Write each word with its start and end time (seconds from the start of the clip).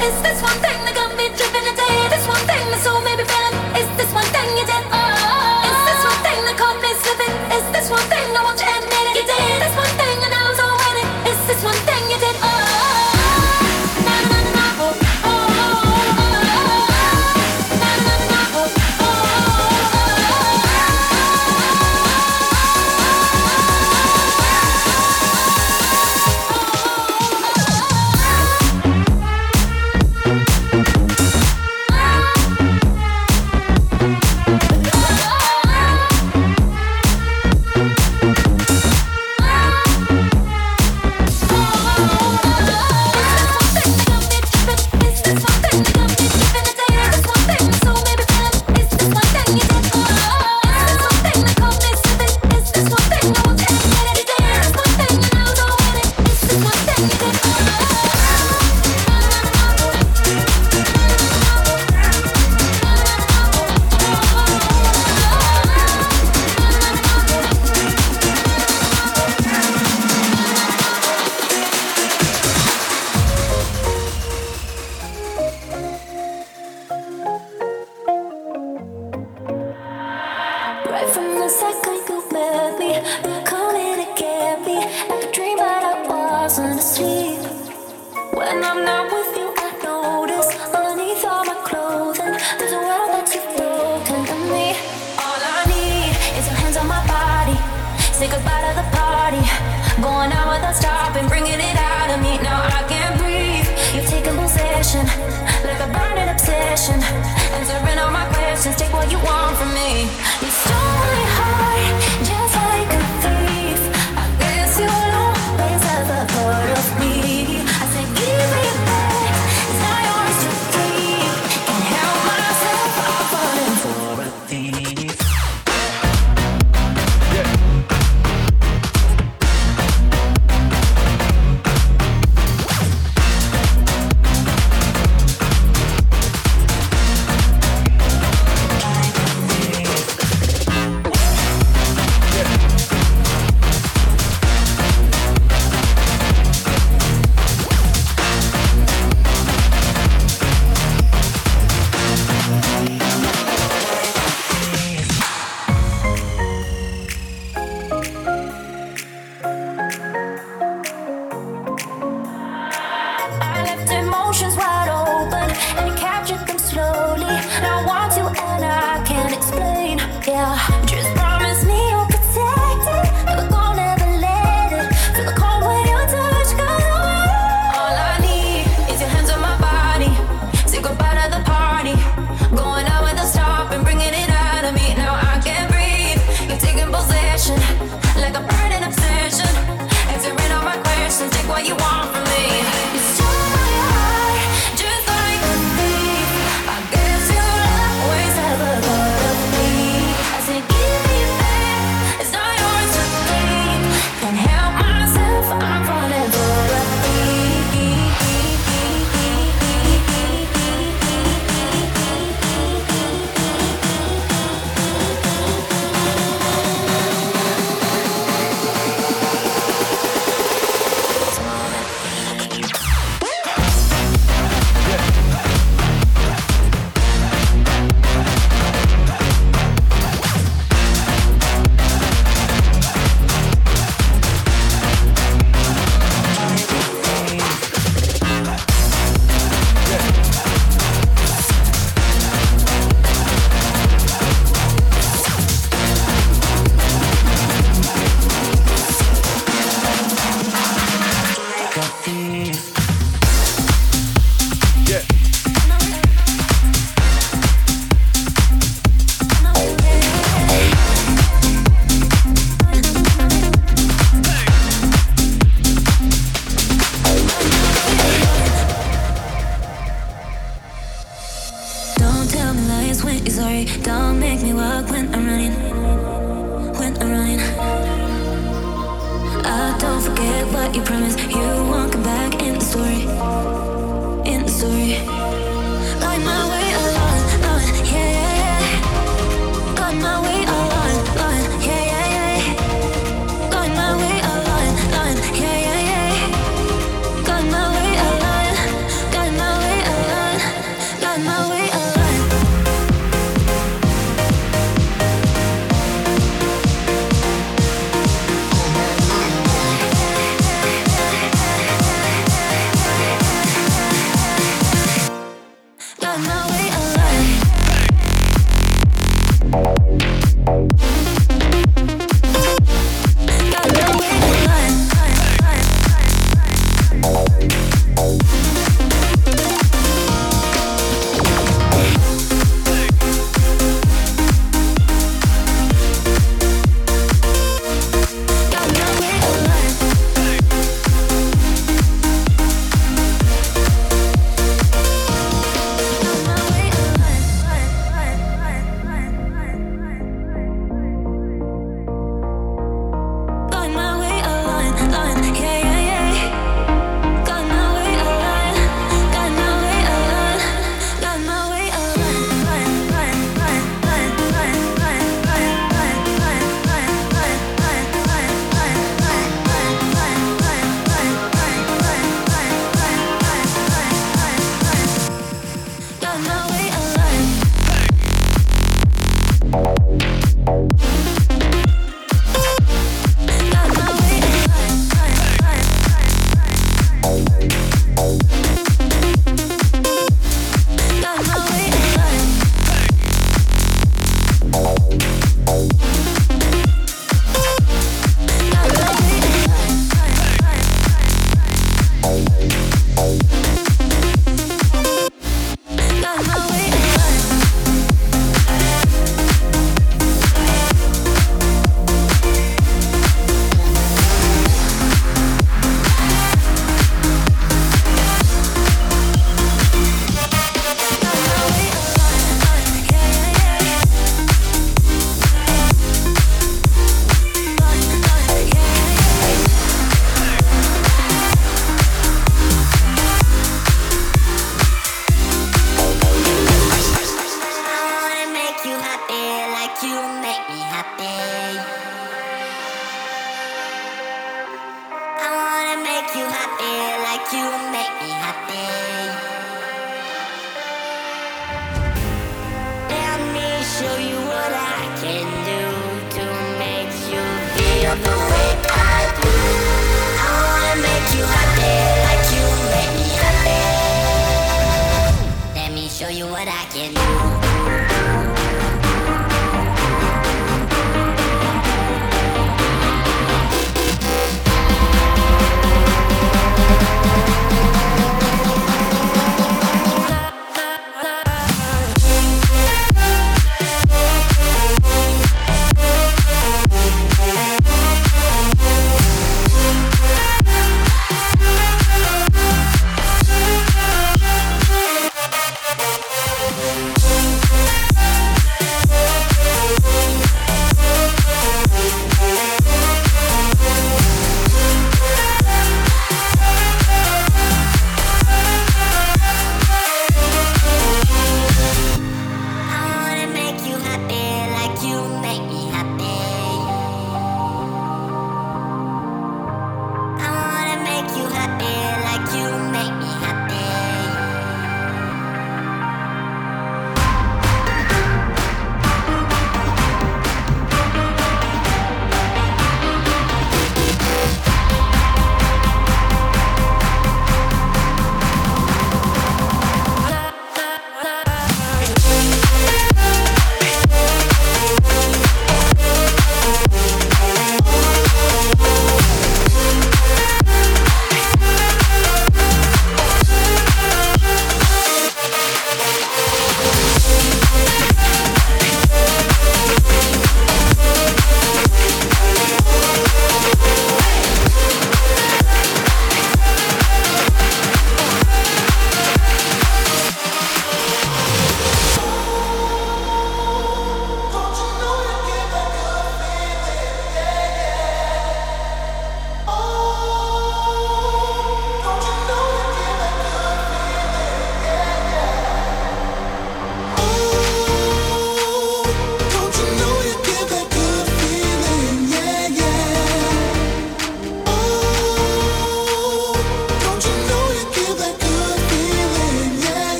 my 0.00 0.30
way 104.94 105.49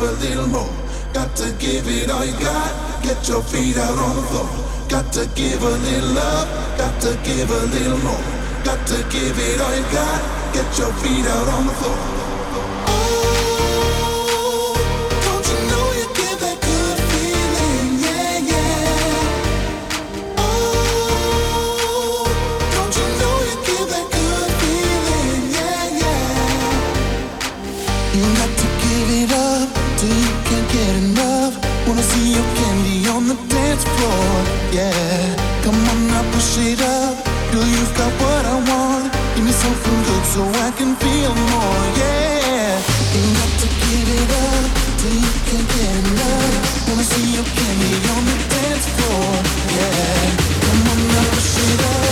give 0.00 0.08
a 0.08 0.12
little 0.24 0.46
more. 0.46 0.70
Got 1.12 1.36
to 1.36 1.52
give 1.58 1.86
it 1.86 2.10
all 2.10 2.24
you 2.24 2.32
got. 2.40 3.02
Get 3.02 3.28
your 3.28 3.42
feet 3.42 3.76
out 3.76 3.98
on 3.98 4.16
the 4.16 4.22
floor. 4.22 4.48
Got 4.88 5.12
to 5.12 5.28
give 5.34 5.62
a 5.62 5.70
little 5.70 6.10
love. 6.14 6.78
Got 6.78 7.00
to 7.02 7.18
give 7.22 7.50
a 7.50 7.66
little 7.66 7.98
more. 7.98 8.24
Got 8.64 8.86
to 8.88 8.96
give 9.10 9.38
it 9.38 9.60
all 9.60 9.76
you 9.76 9.82
got. 9.92 10.54
Get 10.54 10.78
your 10.78 10.92
feet 10.94 11.26
out 11.26 11.48
on 11.48 11.66
the 11.66 11.72
floor. 11.74 12.19
yeah. 34.72 35.36
Come 35.62 35.74
on 35.74 36.06
now, 36.08 36.24
push 36.32 36.58
it 36.58 36.80
up. 36.80 37.16
Girl, 37.52 37.66
you've 37.66 37.94
got 37.96 38.12
what 38.22 38.44
I 38.46 38.56
want. 38.70 39.12
Give 39.34 39.44
me 39.44 39.52
something 39.52 39.98
good 40.08 40.24
so 40.26 40.42
I 40.66 40.70
can 40.78 40.94
feel 40.96 41.34
more, 41.34 41.84
yeah. 41.98 42.78
Got 43.38 43.52
to 43.62 43.68
give 43.68 44.08
it 44.20 44.30
up 44.46 44.70
till 44.98 45.14
you 45.24 45.32
can't 45.48 45.68
get 45.74 45.92
enough. 46.04 46.88
Wanna 46.88 47.04
see 47.04 47.26
you 47.34 47.42
on 48.14 48.22
the 48.30 48.36
dance 48.52 48.86
floor, 48.94 49.30
yeah. 49.76 50.30
Come 50.64 50.88
on 50.92 50.98
now, 51.08 51.24
push 51.34 51.58
it 51.58 51.80
up. 51.80 52.09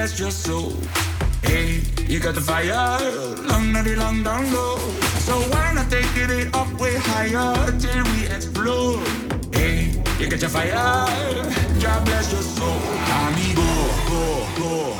Bless 0.00 0.18
your 0.18 0.30
soul. 0.30 0.72
Hey, 1.42 1.82
you 2.08 2.20
got 2.20 2.34
the 2.34 2.40
fire, 2.40 2.72
long, 3.48 3.70
not 3.70 3.86
long 3.86 4.22
down 4.22 4.50
low. 4.50 4.78
So 5.26 5.34
why 5.52 5.74
not 5.74 5.90
take 5.90 6.16
it 6.16 6.54
up 6.54 6.72
way 6.80 6.94
higher 6.96 7.70
till 7.78 8.04
we 8.14 8.26
explode? 8.34 9.06
Hey, 9.52 9.92
you 10.18 10.26
got 10.30 10.40
your 10.40 10.48
fire, 10.48 10.72
God 11.82 12.04
bless 12.06 12.32
your 12.32 12.40
soul. 12.40 12.80
Amigo, 13.12 13.60
go, 14.08 14.46
go, 14.56 14.64
go, 14.64 14.94
go, 14.94 14.99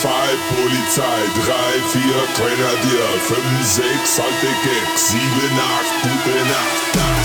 2, 0.00 0.08
Polizei, 0.56 1.04
3, 1.44 1.82
4, 1.92 2.02
Grenadier, 2.34 3.20
5, 3.20 3.36
6, 3.62 4.20
alte 4.20 4.46
Gag, 4.64 4.98
7, 4.98 5.20
8, 5.20 6.02
gute 6.02 6.38
Nacht. 6.48 7.19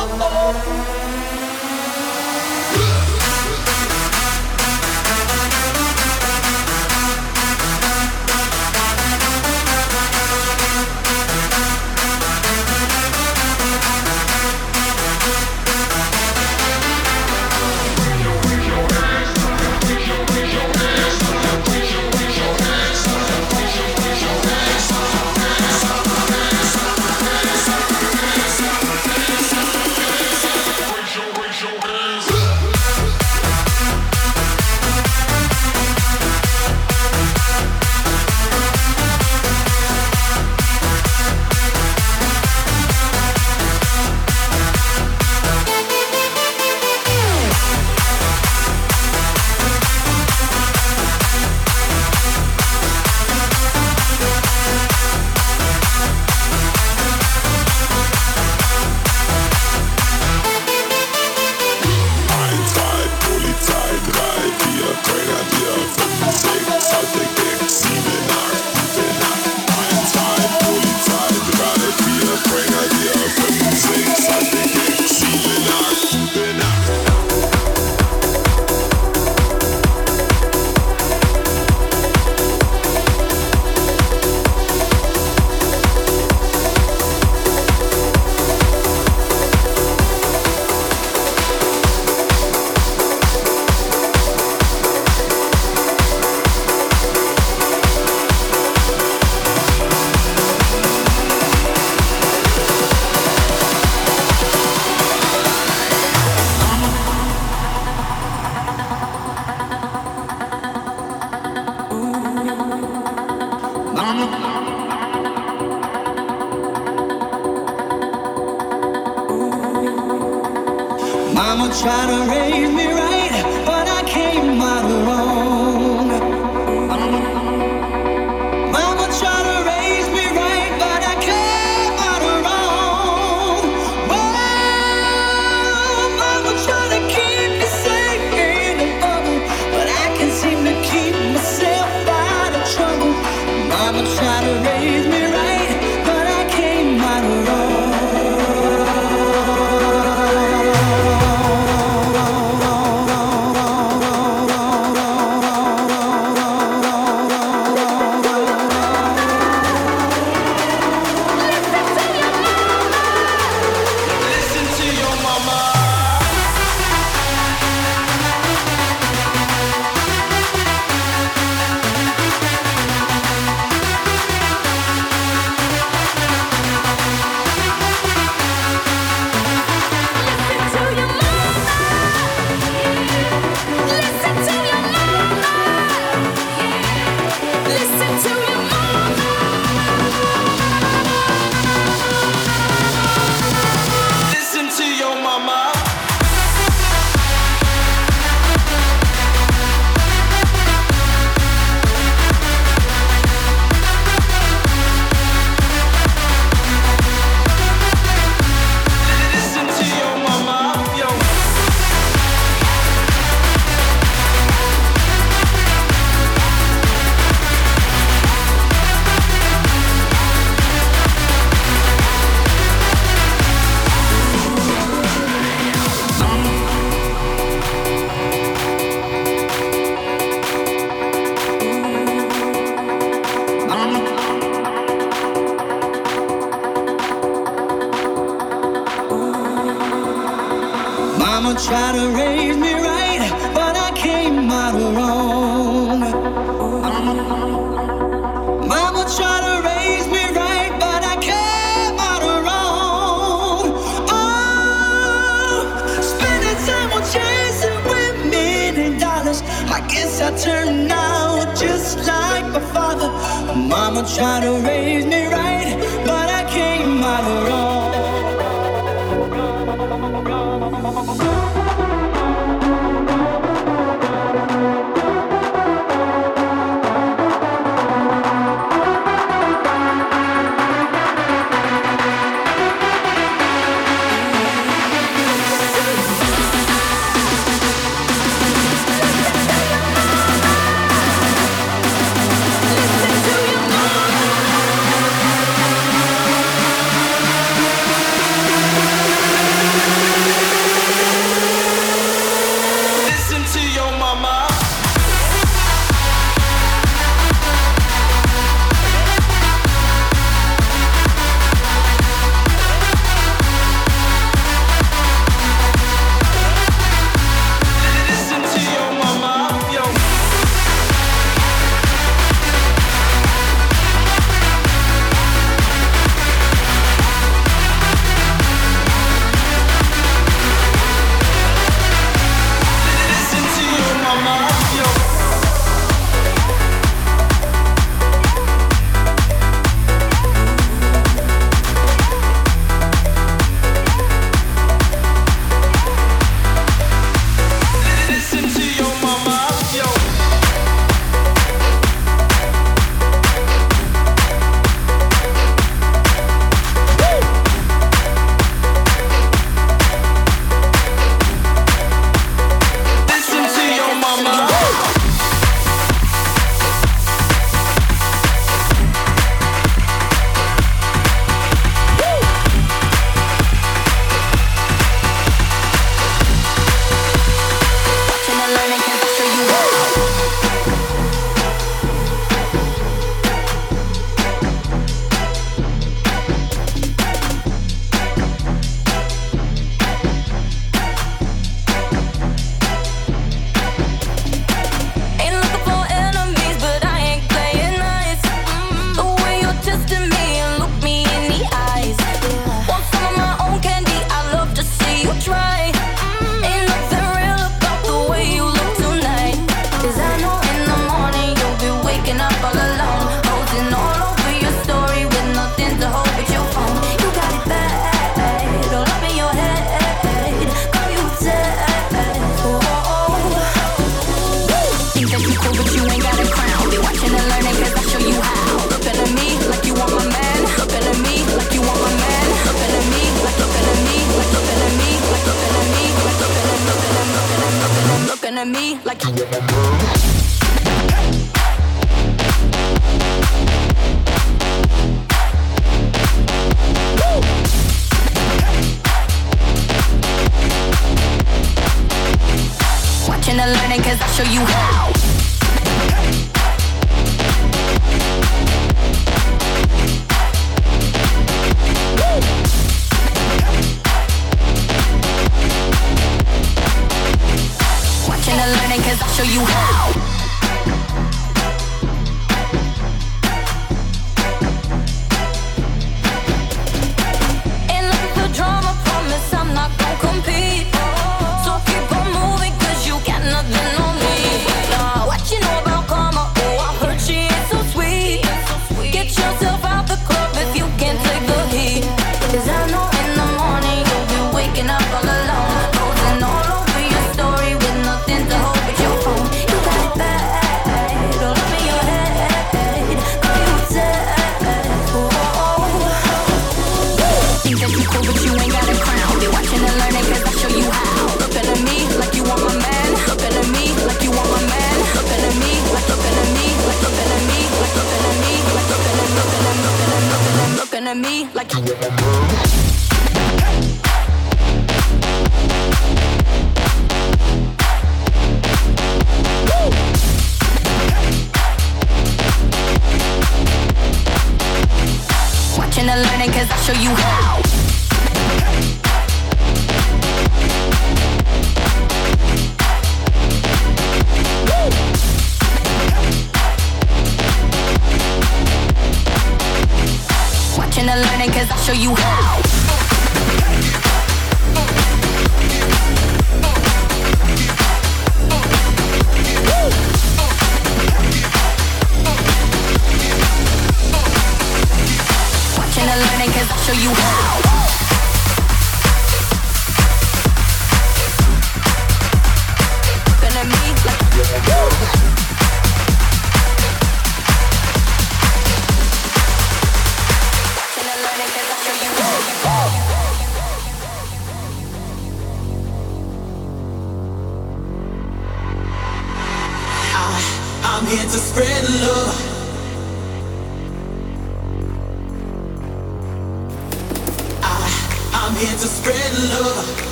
oh, 0.00 0.18
oh. 0.20 0.64
oh. 0.66 0.77
try 121.80 122.06
to 122.06 122.30
raise 122.30 122.70
me 122.72 122.86
right 122.92 123.07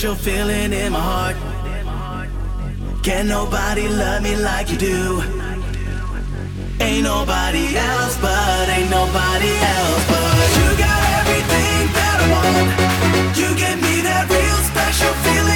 special 0.00 0.16
feeling 0.16 0.72
in 0.72 0.92
my 0.92 0.98
heart. 0.98 1.36
Can 3.02 3.28
nobody 3.28 3.86
love 3.86 4.22
me 4.22 4.34
like 4.34 4.70
you 4.70 4.78
do? 4.78 5.20
Ain't 6.80 7.04
nobody 7.04 7.76
else, 7.76 8.16
but 8.16 8.64
ain't 8.70 8.88
nobody 8.88 9.52
else, 9.76 10.04
but 10.08 10.48
you 10.56 10.68
got 10.80 11.00
everything 11.20 11.82
that 11.96 12.16
I 12.16 12.26
want. 12.32 13.36
You 13.36 13.48
give 13.62 13.78
me 13.86 14.00
that 14.08 14.24
real 14.32 14.60
special 14.72 15.12
feeling 15.24 15.49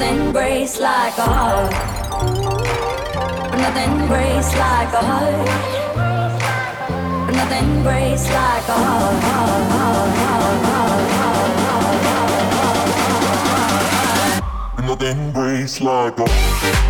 nothing 0.00 0.32
breaks 0.32 0.80
like 0.80 1.18
a 1.18 1.22
heart. 1.22 1.72
Nothing 3.52 4.08
breaks 4.08 4.56
like 4.56 4.92
a 4.94 5.02
heart 5.04 5.80
nothing 7.32 7.82
breaks 7.82 8.24
like 8.30 8.68
a 8.68 8.78
heart. 8.86 9.20
Nothing 14.86 15.32
breaks 15.32 15.80
like 15.80 16.18
a 16.18 16.26
Nothing 16.26 16.89